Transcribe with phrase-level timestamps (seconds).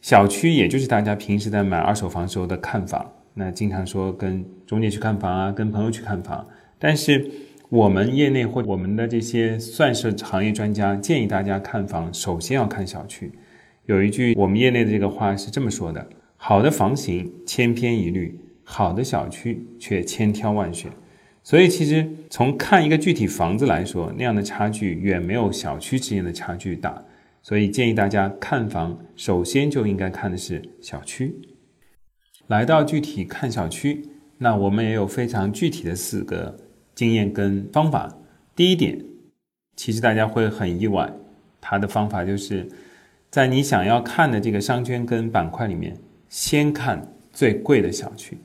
[0.00, 6.46] 小区也就是大家平时在买二手房时候的看房，那经常说跟中介去看房啊，跟朋友去看房。
[6.78, 7.30] 但是
[7.68, 13.30] 我们业内或我们的这些算是行业专家建议大家看房，首先要看小区。
[13.84, 20.90] 有一句我们业内的这个话是这么说的：好的房型千篇一律，好的小区却千挑万选。
[21.42, 27.04] 所以其实从看一个具体房子来说，那样的差距远没有小区之间的差距大。
[27.42, 31.34] 所以建议大家看房，首先就应该看的是小区。
[32.46, 34.08] 来到具体看小区，
[34.38, 36.58] 那我们也有非常具体的四个
[36.94, 38.18] 经验跟方法。
[38.54, 39.02] 第一点，
[39.76, 41.12] 其实大家会很意外，
[41.60, 42.68] 它的方法就是
[43.30, 45.96] 在你想要看的这个商圈跟板块里面，
[46.28, 48.36] 先看最贵的小区。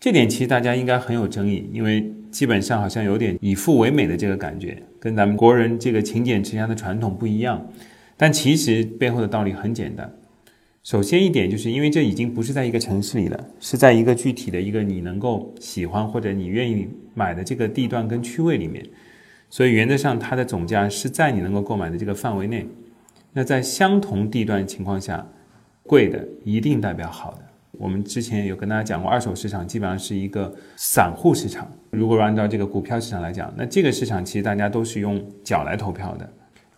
[0.00, 7.70] 这点其实大家应该很有争议，因为基本上好像有点以富为美的这个感觉，跟咱们国人这个勤俭持家的传统不一样。
[8.18, 10.12] 但其实背后的道理很简单。
[10.82, 18.84] 首先一点，就是因为这已经不是在一个城市里了，是在一个具体的一个你能够喜欢或者你愿意买的这个地段跟区位里面，
[19.48, 22.66] 所以原则上它的总价是在你能够购买的这个范围内。
[23.32, 25.26] 那在相同地段情况下，
[25.82, 27.44] 贵的一定代表好的。
[27.72, 31.70] 我们之前有跟大家讲过，二手市场基本上是一个散户市场。
[31.90, 36.28] 如果按照这个股票市场来讲，那这个市场其实大家都是用脚来投票的。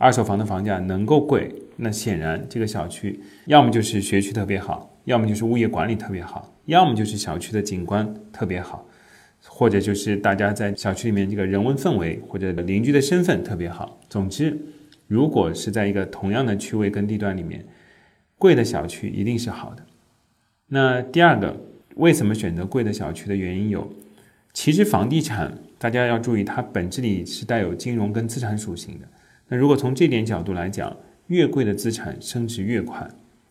[0.01, 8.87] 二手房的房价能够贵，那显然这个小区要么就是学区特别好，要么就是物业管理特别好，要么就是小区的景观特别好，
[9.47, 14.01] 或者就是大家在小区里面这个人文氛围或者邻居的身份特别好。
[14.09, 14.59] 总之，
[15.07, 17.67] 如果是在一个同样的区位跟地段里面，
[18.39, 19.85] 贵的小区一定是好的。
[20.69, 21.55] 那第二个，
[21.97, 23.93] 为什么选择贵的小区的原因有，
[24.55, 29.07] 其实房地产大家要注意，它本质里是带有金融跟资产属性的。
[29.53, 33.05] 那如果从这点角度来讲，越贵的资产升值越快，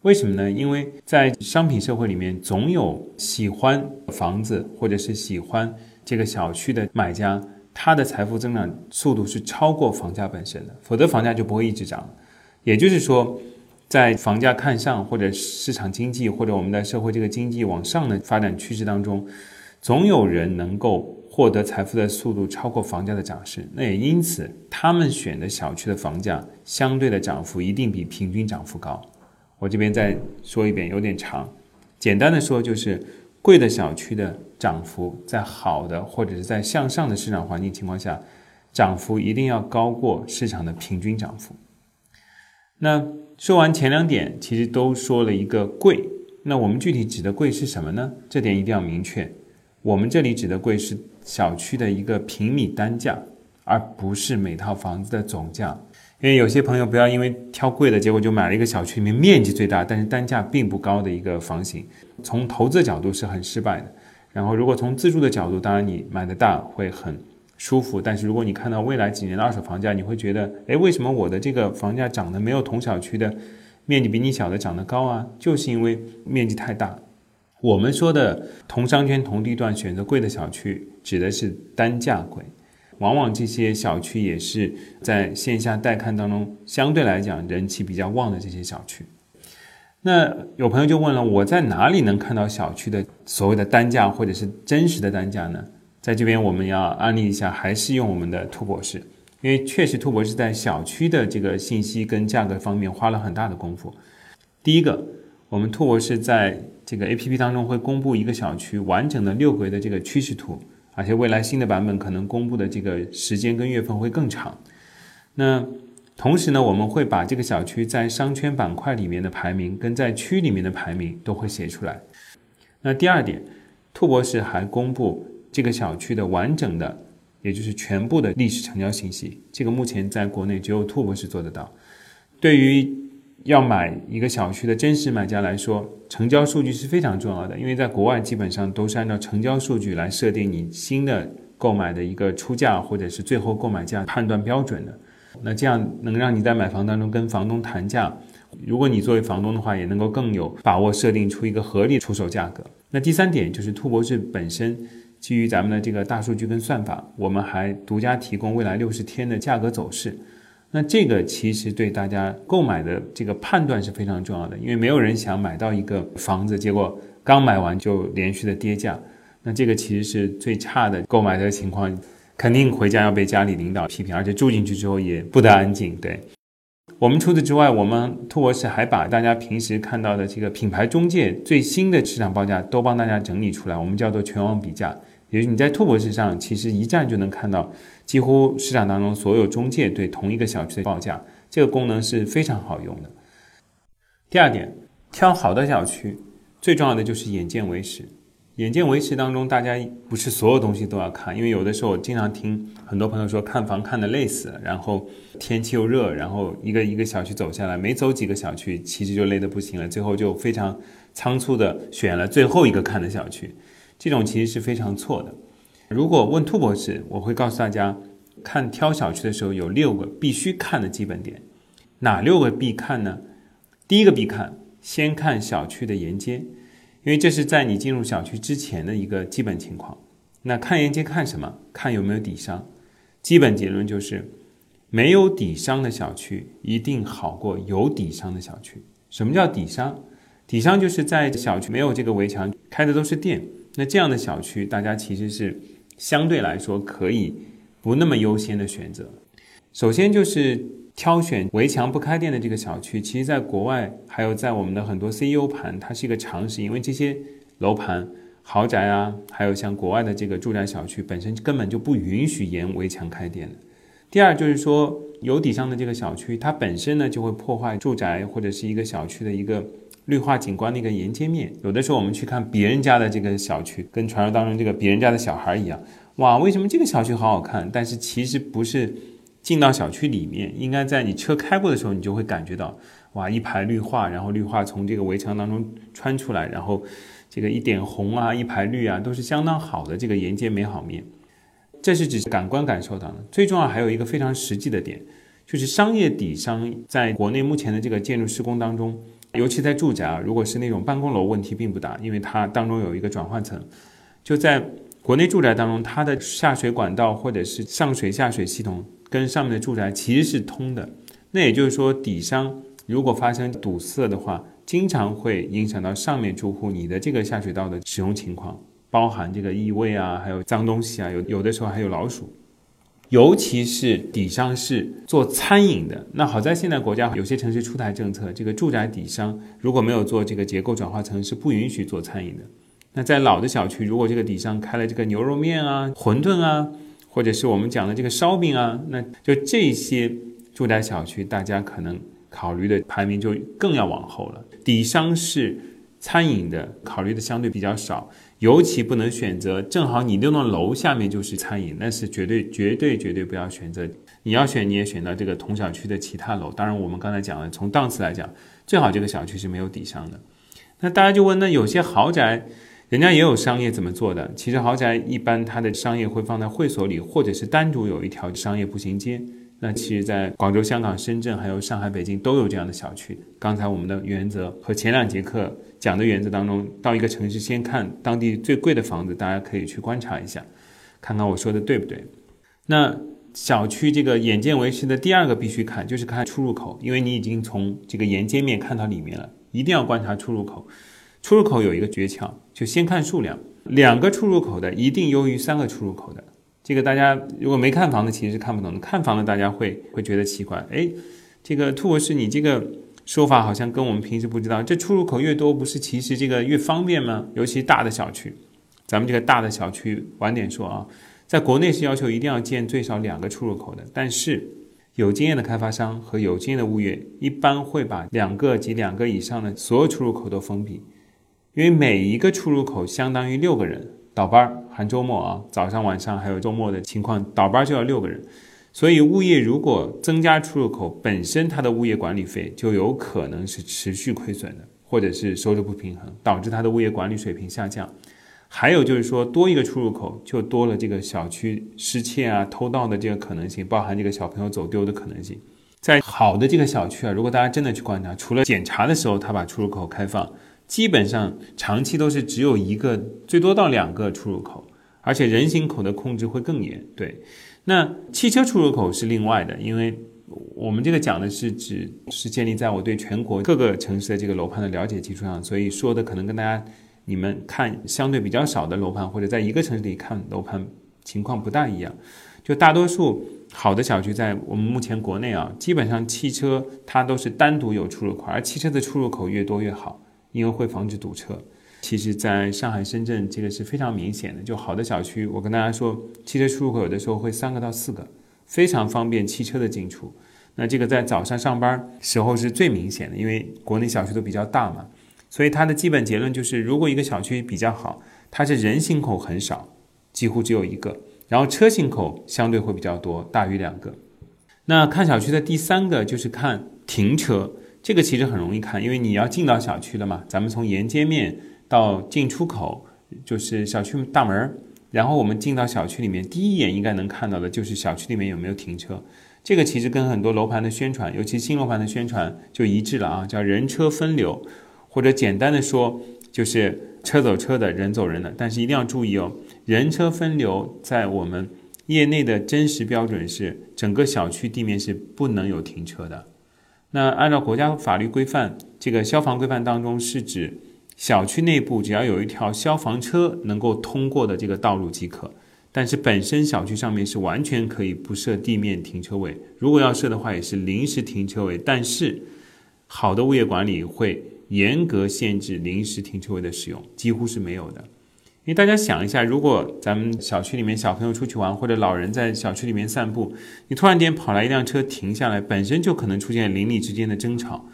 [0.04, 0.50] 为什么呢？
[0.50, 7.42] 因为在商品社会里面，总有喜欢房子或者是喜欢这个小区的买家，
[7.74, 12.10] 他的财富增长速度是超过房价本身的，否则房价就不会一直涨。
[12.64, 13.38] 也就是说，
[13.90, 19.28] 在房价看上或者市场经济或者我们的社会这个经济往上的发展趋势当中，
[19.82, 21.18] 总有人能够。
[21.40, 29.02] 获得财富的速度超过房价的涨势，那也因此他们选的小区的房价相对的涨幅一定比平均涨幅高。
[29.58, 31.50] 我这边再说一遍，有点长，
[31.98, 33.02] 简单的说就是
[33.42, 38.22] 贵的小区的涨幅在好的或者是在向上的市场环境情况下，
[38.74, 41.56] 涨幅一定要高过市场的平均涨幅。
[42.80, 43.08] 那
[43.38, 46.10] 说完前两点，其实都说了一个贵，
[46.44, 48.12] 那我们具体指的贵是什么呢？
[48.28, 49.34] 这点一定要明确，
[49.82, 50.98] 我们这里指的贵是。
[51.22, 53.16] 小区的一个平米单价，
[53.64, 55.80] 而不是每套房子的总价。
[56.20, 61.86] 因为有些朋友不要因为挑贵的，结果就买了一个小区里面面积最大，但是单价并不高的一个房型，
[62.24, 63.94] 从投资角度是很失败的。
[64.34, 67.16] 然后，如果从自住的角度，当然你买的大会很
[67.58, 73.32] 舒服，但是如果你看到未来几年的二手房价，你会觉得，哎，为什么我的这个房价涨得没有同小区的
[73.86, 75.28] 面积比你小的涨得高啊？
[75.38, 76.98] 就是因为面积太大。
[77.62, 82.44] 我们说的同商圈同地段选择贵的小区，指的是单价贵。
[83.00, 89.06] 往往这些小区也是在线下带看当中相对来讲人气比较旺的这些小区。
[90.02, 95.66] 那有朋友就问了，我在哪里能看到小区的所谓的单价或者是真实的单价呢？
[96.02, 99.00] 在这边我们要安利一下，还是用我们的兔博士，
[99.42, 103.94] 因为确实兔博士在小区的这个信息跟价格方面花了很大的功夫。
[104.64, 105.06] 第一个，
[105.50, 106.62] 我们兔博士在。
[106.90, 110.58] 这个 A P P 当中会公布一个小区完整的六个月的这个趋势图，
[110.96, 114.58] 而且未来新的版本可能公布的这个时间跟月份会更长。
[115.36, 115.64] 那
[116.18, 122.02] 同时呢，我们会把这个小区在商圈板块里面的排名跟在区里面的排名都会写出来。
[122.82, 123.40] 那第二点，
[123.94, 127.00] 兔博士还公布这个小区的完整的，
[127.44, 129.40] 也就是全部的历史成交信息。
[129.52, 131.72] 这个目前在国内只有兔博士做得到。
[132.42, 132.92] 对于
[133.46, 145.00] 要买一个小区的真实买家来说，成交数据是非常重要的，因为在国外基本上都是按照成交数据来设定你新的购买的一个出价或者是最后购买价判断标准的。
[145.42, 148.16] 那这样能让你在买房当中跟房东谈价，
[148.66, 152.64] 如果你作为房东的话，也能够更有把握设定出一个合理出售价格。
[152.90, 154.78] 那第三点就是兔博士本身
[155.20, 160.18] 基于咱们的这个大数据跟算法，我们还独家提供未来六十天的价格走势。
[160.72, 169.00] 那这个其实对大家购买的这个判断是非常重要的，因为没有人想买到一个房子，结果刚买完就连续的跌价，
[169.42, 171.98] 那这个其实是最差的购买的情况，
[172.38, 175.96] 肯定回家要被家里领导批评，而且住进去之后也不得安静。
[175.96, 176.20] 对，
[177.00, 184.96] 我们除此之外，我们兔博士还把大家平时看到的这个品牌中介最新的市场报价都帮大家整理出来，我们叫做全网比价。
[185.30, 187.72] 也就是你在兔博士上，其实一站就能看到
[188.06, 193.12] 几乎市场当中所有中介对同一个小区的报价，这个功能是非常好用的。
[194.30, 194.76] 第二点，
[195.12, 196.18] 挑好的小区，
[196.62, 198.08] 最重要的就是眼见为实。
[198.56, 199.80] 眼见为实当中，大家
[200.10, 205.08] 不是所有东西都要看，因为有的时候我经常听很多朋友说看房看的累死了，然后
[205.40, 210.78] 天气又热，然后一个一个小区走下来，没走几个小区，其实就累得不行了，最后就非常
[211.14, 213.56] 仓促的选了最后一个看的小区，
[214.00, 215.36] 这种其实是非常错的。
[215.90, 217.98] 如果问兔博士，我会告诉大家，
[218.44, 221.44] 看挑小区的时候有六个必须看的基本点，
[222.00, 223.20] 哪六个必看呢？
[223.88, 226.46] 第一个必看，先看小区的沿街。
[227.04, 229.98] 因为这是在你进入小区之前的一个基本情况。
[230.44, 231.58] 那看沿街看什么？
[231.74, 232.70] 看有没有底商。
[233.22, 234.30] 基本结论就是，
[234.90, 238.84] 没有底商的小区一定好过有底商的小区。
[239.10, 240.04] 什么叫底商？
[240.46, 243.44] 底商就是在小区没有这个围墙，开的都是店。
[243.80, 245.58] 那这样的小区，大家其实是
[245.98, 247.34] 相对来说可以
[247.82, 249.10] 不那么优先的选择。
[249.72, 250.66] 首先就是。
[250.96, 257.16] 挑选围墙不开店的这个小区，其实在国外还有在我们的很多 CEO 盘，它是一个常识，因为这些
[257.60, 258.06] 楼盘、
[258.42, 263.56] 豪宅啊，还有像国外的这个住宅小区，本身根本就不允许沿围墙开店的。
[264.12, 269.66] 第二就是说，有底商的这个小区，它本身呢就会破坏住宅或者是一个小区的一个
[270.10, 271.54] 绿化景观的一个沿街面。
[271.64, 275.82] 有的时候我们去看别人家的这个小区，跟传说当中这个别人家的小孩一样，
[276.18, 277.70] 哇，为什么这个小区好好看？
[277.72, 278.94] 但是其实不是。
[279.42, 282.78] 进到小区里面，应该在你车开过的时候，你就会感觉到，
[283.14, 286.84] 哇，一排绿化，然后绿化从这个围墙当中穿出来，然后
[287.30, 291.06] 这个一点红啊，一排绿啊，都是相当好的这个沿街美好面。
[291.82, 293.24] 这是只是感官感受到的。
[293.32, 295.02] 最重要还有一个非常实际的点，
[295.48, 299.00] 就是商业底商在国内目前的这个建筑施工当中，
[299.34, 303.62] 尤其在住宅啊，如果是那种办公楼，问题并不大，因为它当中有一个转换层，
[304.24, 304.64] 就在
[305.02, 308.86] 国内住宅当中，它的下水管道或者是上水下水系统。
[309.12, 310.88] 跟上面的住宅其实是通的，
[311.32, 318.62] 那也就是说，底商如果发生堵塞的话，经常会影响到上面住户你的这个下水道的使用情况，
[318.92, 322.32] 包含这个异味啊，还有脏东西啊，有有的时候还有老鼠，
[323.10, 332.44] 尤其是底商是做餐饮的，那好在现在国家有些城市出台政策，这个住宅底商如果没有做这个结构转化层，是不允许做餐饮的。
[332.94, 336.68] 那在老的小区，如果这个底商开了这个牛肉面啊、馄饨啊。
[337.12, 340.10] 或者是我们讲的这个烧饼啊，那就这些
[340.54, 344.46] 住宅小区，大家可能考虑的排名就更要往后了。
[344.64, 345.60] 底商是
[346.00, 348.10] 餐饮的，考虑的相对比较少，
[348.40, 353.88] 尤其不能选择正好你那栋楼下面就是餐饮，那是绝对绝对绝对不要选择。
[354.24, 356.52] 你要选，你也选到这个同小区的其他楼。
[356.52, 358.34] 当然，我们刚才讲了，从档次来讲，
[358.66, 360.20] 最好这个小区是没有底商的。
[360.80, 362.46] 那大家就问，那有些豪宅？
[362.90, 364.34] 人家也有商业怎么做的？
[364.36, 369.22] 其实豪宅一般它的商业会放在会所里，或者是单独有一条商业步行街。
[369.62, 373.20] 那其实，在广州、香港、深圳，还有上海、北京都有这样的小区。
[373.38, 380.46] 刚才我们的原则和前两节课讲的原则当中，到一个城市先看当地最贵的房子，大家可以去观察一下，
[381.02, 382.06] 看看我说的对不对。
[382.68, 382.98] 那
[383.34, 390.66] 小区这个眼见为实的第二个必须看，就是看出入口，因为你已经从这个沿街面看到里面了，一定要观察出入口。
[391.22, 396.24] 出入口有一个诀窍，就先看数量，两个出入口的一定优于三个出入口的。
[396.70, 398.80] 这个大家如果没看房的，其实是看不懂的。
[398.80, 400.88] 看房的大家会会觉得奇怪，哎，
[401.42, 402.64] 这个兔博士，你这个
[403.08, 407.26] 说法好像跟我们平时不知道，这出入口越多，不是其实这个越方便吗？
[407.34, 408.36] 尤其大的小区，
[408.86, 410.86] 咱们这个大的小区晚点说啊，
[411.26, 414.48] 在国内是要求一定要建最少两个出入口的，但是
[414.94, 420.84] 有经验的开发商和有经验的物业一般会把两个及两个以上的所有出入口都封闭。
[421.56, 428.22] 因为每一个出入口相当于六个人倒班儿，含周末啊，早上、晚上还有周末的情况，倒班就要六个人。
[428.74, 437.90] 所以物业如果增加出入口，本身它的物业管理费就有可能是持续亏损的，或者是收入不平衡，导致它的物业管理水平下降。
[438.50, 445.40] 还有就是说，多一个出入口就多了这个小区失窃啊、偷盗的这个可能性，包含这个小朋友走丢的可能性。
[445.80, 450.30] 在好的这个小区啊，如果大家真的去观察，除了检查的时候他把出入口开放。
[450.70, 452.96] 基本上长期都是只有一个，
[453.28, 454.66] 最多到两个出入口，
[455.02, 456.86] 而且人行口的控制会更严。
[456.96, 457.20] 对，
[457.66, 460.00] 那汽车出入口是另外的，因为
[460.56, 466.64] 我们这个讲的是指是建立在我对全国各个城市的这个楼盘的了解基础上，所以说的可能跟大家
[467.06, 470.64] 你们看相对比较少的楼盘或者在一个城市里看楼盘
[471.04, 471.92] 情况不大一样。
[472.44, 481.42] 就大多数好的小区在我们目前国内啊，基本上汽车它都是单独有出入口，而汽车的出入口越多越好，因为会防止堵车。
[481.82, 484.44] 其实，在上海、深圳，这个是非常明显的。
[484.44, 488.06] 就好的小区，我跟大家说，汽车出入口有的时候会三个到四个，
[488.46, 490.14] 非常方便汽车的进出。
[490.56, 494.88] 那这个在早上上班时候是最明显的，因为国内小区都比较大嘛。
[495.30, 499.70] 所以它的基本结论就是，如果一个小区比较好，它是人行口很少，
[500.12, 500.98] 几乎只有一个，
[501.30, 503.94] 然后车行口相对会比较多，大于两个。
[504.66, 507.54] 那看小区的第三个就是看停车，
[507.90, 511.36] 这个其实很容易看，因为你要进到小区了嘛，咱们从沿街面。
[511.68, 512.86] 到进出口
[513.26, 514.60] 就是小区大门
[514.92, 519.04] 然后我们进到小区里面，第一眼应该能看到的就是小区里面有没有停车。
[519.44, 524.46] 这个其实跟很多楼盘的宣传，尤其新楼盘的宣传就一致了啊，叫人车分流，
[524.88, 526.00] 或者简单的说
[526.32, 528.32] 就是车走车的，人走人的。
[528.38, 529.32] 但是一定要注意哦，
[529.66, 531.50] 人车分流在我们
[531.88, 536.28] 业内的真实标准是，整个小区地面是不能有停车的。
[536.92, 540.60] 那按照国家法律规范，这个消防规范当中是指。
[540.98, 545.34] 小区内部只要有一条消防车能够通过的这个道路即可，
[545.72, 552.22] 但是本身小区上面是完全可以不设地面停车位，如果要设的话也是临时停车位，但是
[552.86, 557.86] 好的物业管理会严格限制临时停车位的使用，几乎是没有的。
[558.46, 563.36] 因为大家想一下，如果咱们小区里面小朋友出去玩，或者老人在小区里面散步，
[563.68, 567.66] 你突然间跑来一辆车停下来，本身就可能出现邻里之间的争吵，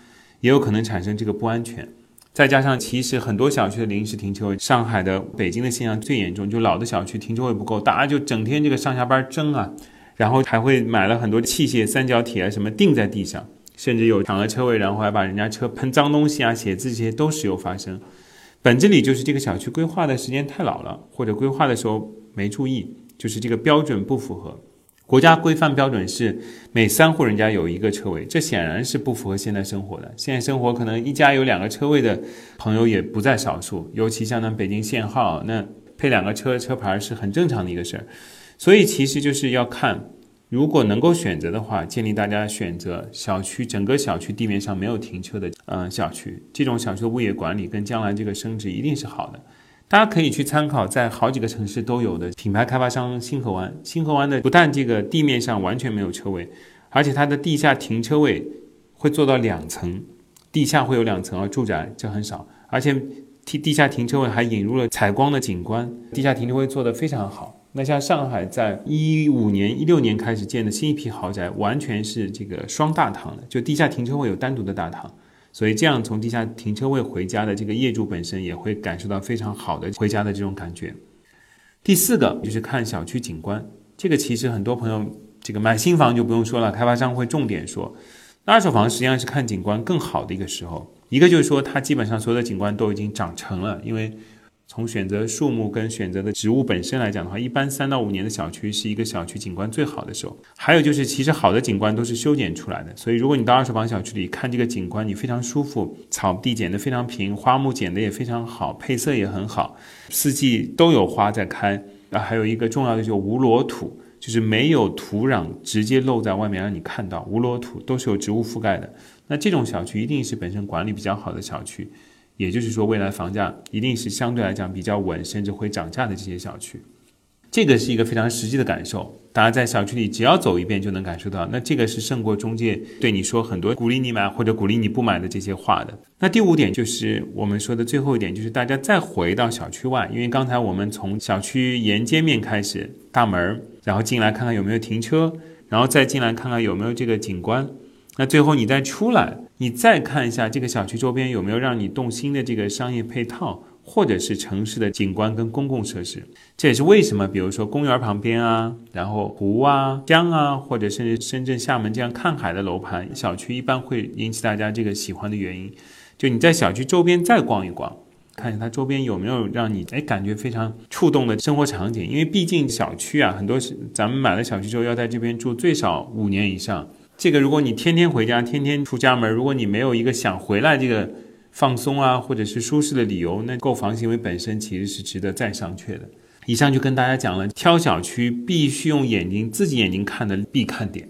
[0.42, 1.88] 也有可能产生这个不安全。
[2.34, 9.72] 再加上，其实很多小区的临时停车位，上海的、北京的现象最严重，就老的小区停车位不够，大家就整天这个上下班争啊，
[10.18, 18.02] 然后还会买了很多器械、三角铁啊什么钉在地上，甚至有抢了车位，然后还把人家车喷脏东西啊、写字这些都时有发生。
[18.66, 24.60] 本质里就是这个小区规划的时间太老了，或者规划的时候没注意，就是这个标准不符合。
[25.06, 26.40] 国家规范标准是
[26.72, 30.12] 每三户人家有一个车位，这显然是不符合现代生活的。
[30.18, 32.20] 现在生活可能一家有两个车位的
[32.58, 35.64] 朋友也不在少数，尤其像咱北京限号，那
[35.96, 38.08] 配两个车车牌是很正常的一个事儿。
[38.58, 40.10] 所以其实就是要看，
[40.50, 49.42] 如果能够选择的话，建议大家选择小区整个小区地面上没有停车的，嗯，小区这种小区的物业管理跟将来这个升值一定是好的。
[49.88, 53.76] 大家可以去参考，在好几个城市都有的品牌开发商星河湾。
[53.84, 56.50] 星河湾的不但这个地面上完全没有车位，
[56.90, 58.48] 而且它的地下停车位
[58.94, 60.04] 会做到两层，
[60.52, 62.48] 地下会有两层啊，住宅这很少。
[62.68, 63.00] 而且
[63.46, 67.55] 地地下停车位还引入了采光的景观，地下停车位做得非常好。
[67.78, 75.14] 那像上海在一五年、一六年开始建的新一批豪宅，完全是这个双大堂的，就地下停车位有单独的大堂。
[75.52, 80.96] 所以，这样从地下停车位回家的这个业主本身也会感受到非常好的回家的这种感觉。
[81.84, 83.66] 第四个就是看小区景观，
[83.98, 85.06] 这个其实很多朋友
[85.42, 87.94] 这个买新房就不用说了，开发商会重点说，
[88.46, 90.96] 二手房实际上是看景观更好的一个时候。
[91.10, 94.18] 一个就是说，它基本上所有的景观都已经长成了，因为。
[94.68, 100.36] 从选择树木跟选择的植物本身来讲的话，一般三到五年的小区是一个小区景观最好的时候。
[100.58, 109.78] 还有就是，其实好的景观都是修剪出来的，所以如果你到二手房小区里看这个景观，你非常舒服，草地剪得非常平，花木剪得也非常好，配色也很好，
[110.10, 111.84] 四季都有花在开。
[112.12, 118.94] 啊，还有一个重要的就是无裸土，就是没有土壤直接露在外面让你看到，无裸土都是有植物覆盖的。
[119.28, 121.92] 那这种小区一定是本身管理比较好的小区。
[122.38, 126.82] 也就是说，未来房价一定是相对来讲比较稳，甚至会涨价的这些小区，
[127.50, 129.20] 这个是一个非常实际的感受。
[129.32, 136.00] 大家在小区里只要走一遍就能感受到，那这个是胜过中介对你说很多鼓励你买或者鼓励你不买的这些话的。
[136.20, 145.34] 那第五点就是我们说的最后一点，就是大家再回到小区外，因为刚才我们从小区沿街面开始，大门，然后进来看看有没有停车，
[145.68, 147.70] 然后再进来看看有没有这个景观。
[148.18, 156.24] 那最后你再出来，你再看一下这个小区周边有没有让你动心的这个商业配套，或者是城市的景观跟公共设施。
[156.58, 165.72] 这也是为什么，比如说公园旁边啊，然后湖啊、江啊，或者甚至深圳、厦门这样看海的楼盘小区，一般会引起大家这个喜欢的原因。
[166.18, 167.96] 就你在小区周边再逛一逛，
[168.36, 172.06] 看一下它周边有没有让你哎感觉非常触动的生活场景。
[172.06, 176.90] 因为毕竟小区啊，很多是咱们买了小区之后要在这边住最少五年以上。
[177.18, 181.10] 这个，如果你天天回家，天天出家门，如果你没有一个想回来这个
[181.52, 186.10] 放松啊，或者是舒适的理由，那购房行为本身其实是值得再商榷的。
[186.46, 191.10] 以上就跟大家讲了，挑小区必须用眼睛自己眼睛看的必看点。